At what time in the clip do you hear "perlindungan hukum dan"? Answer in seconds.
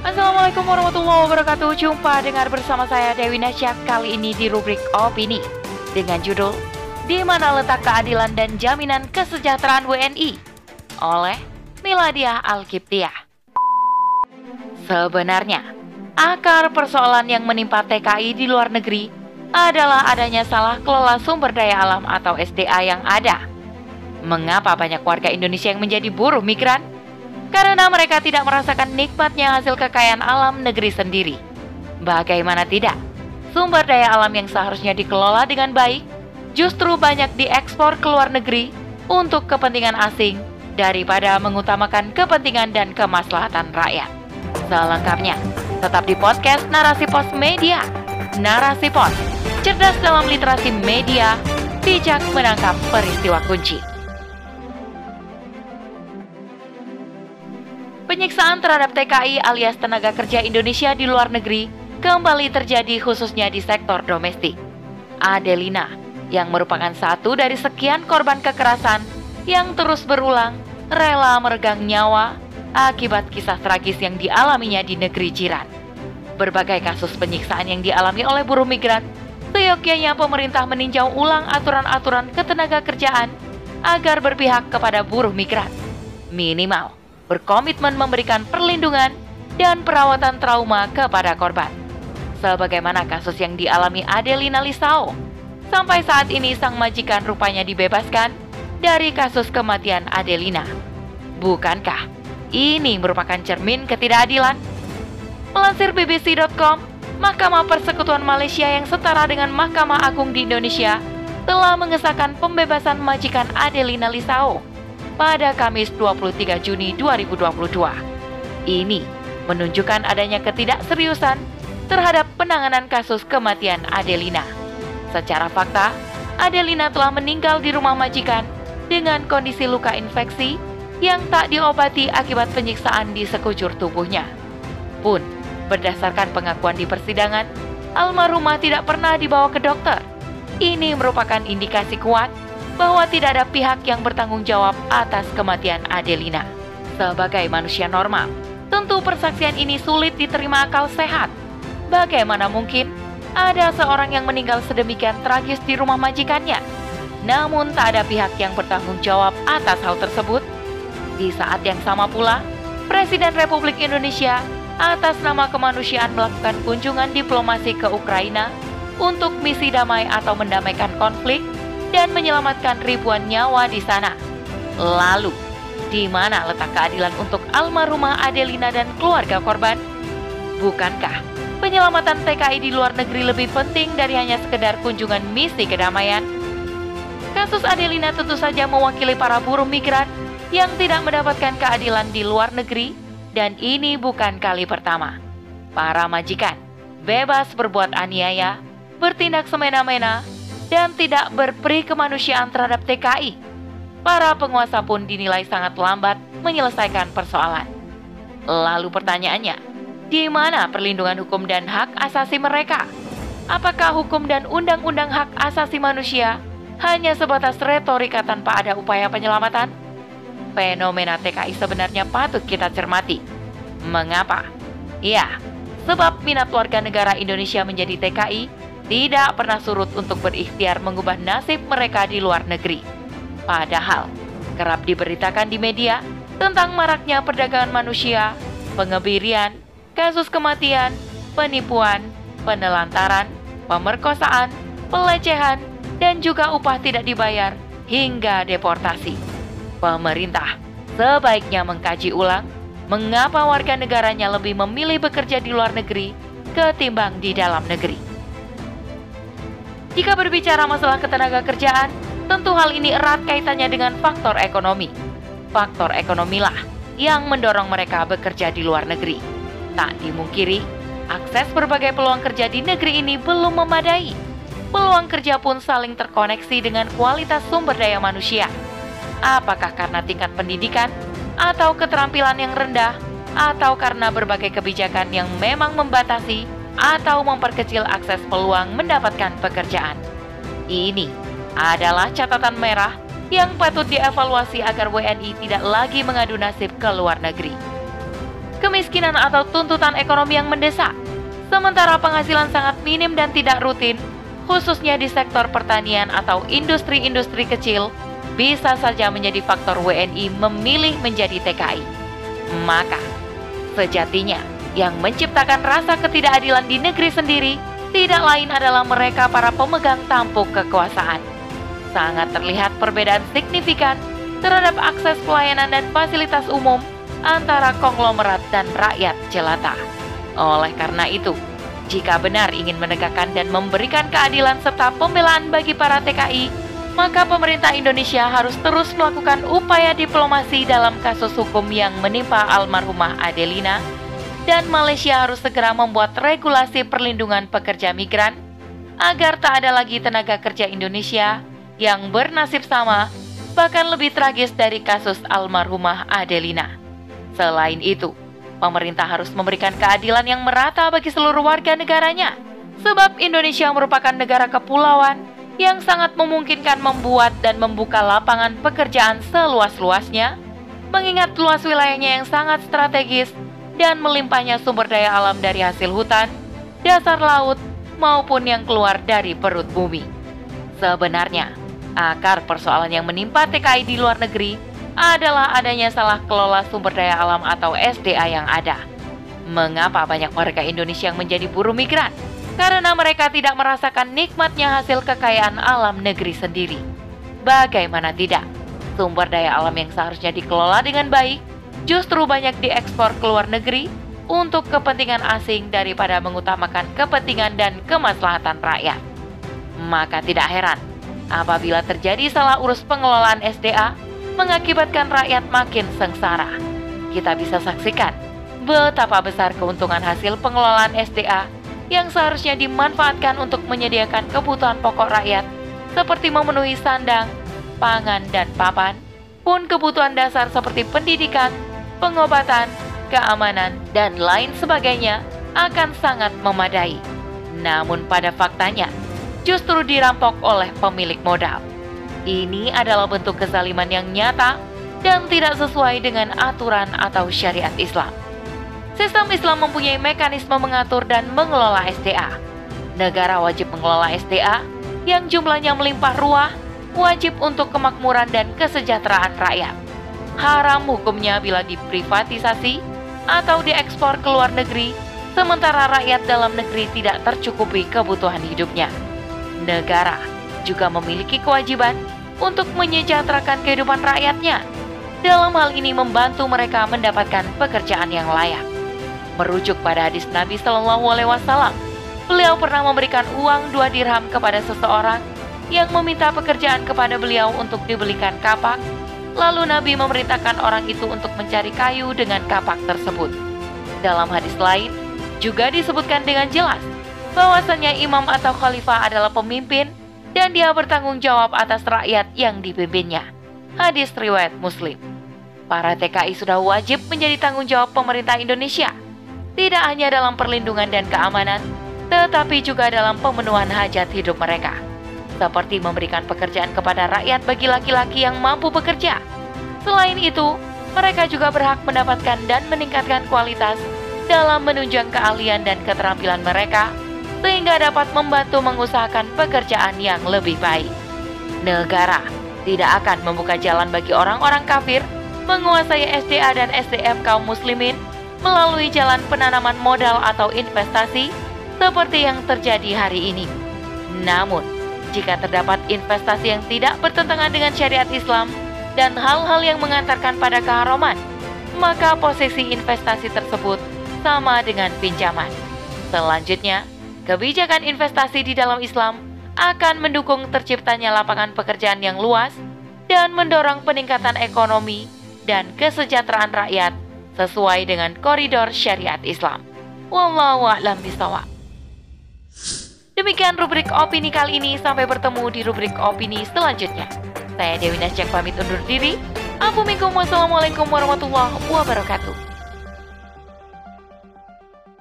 210.72-211.68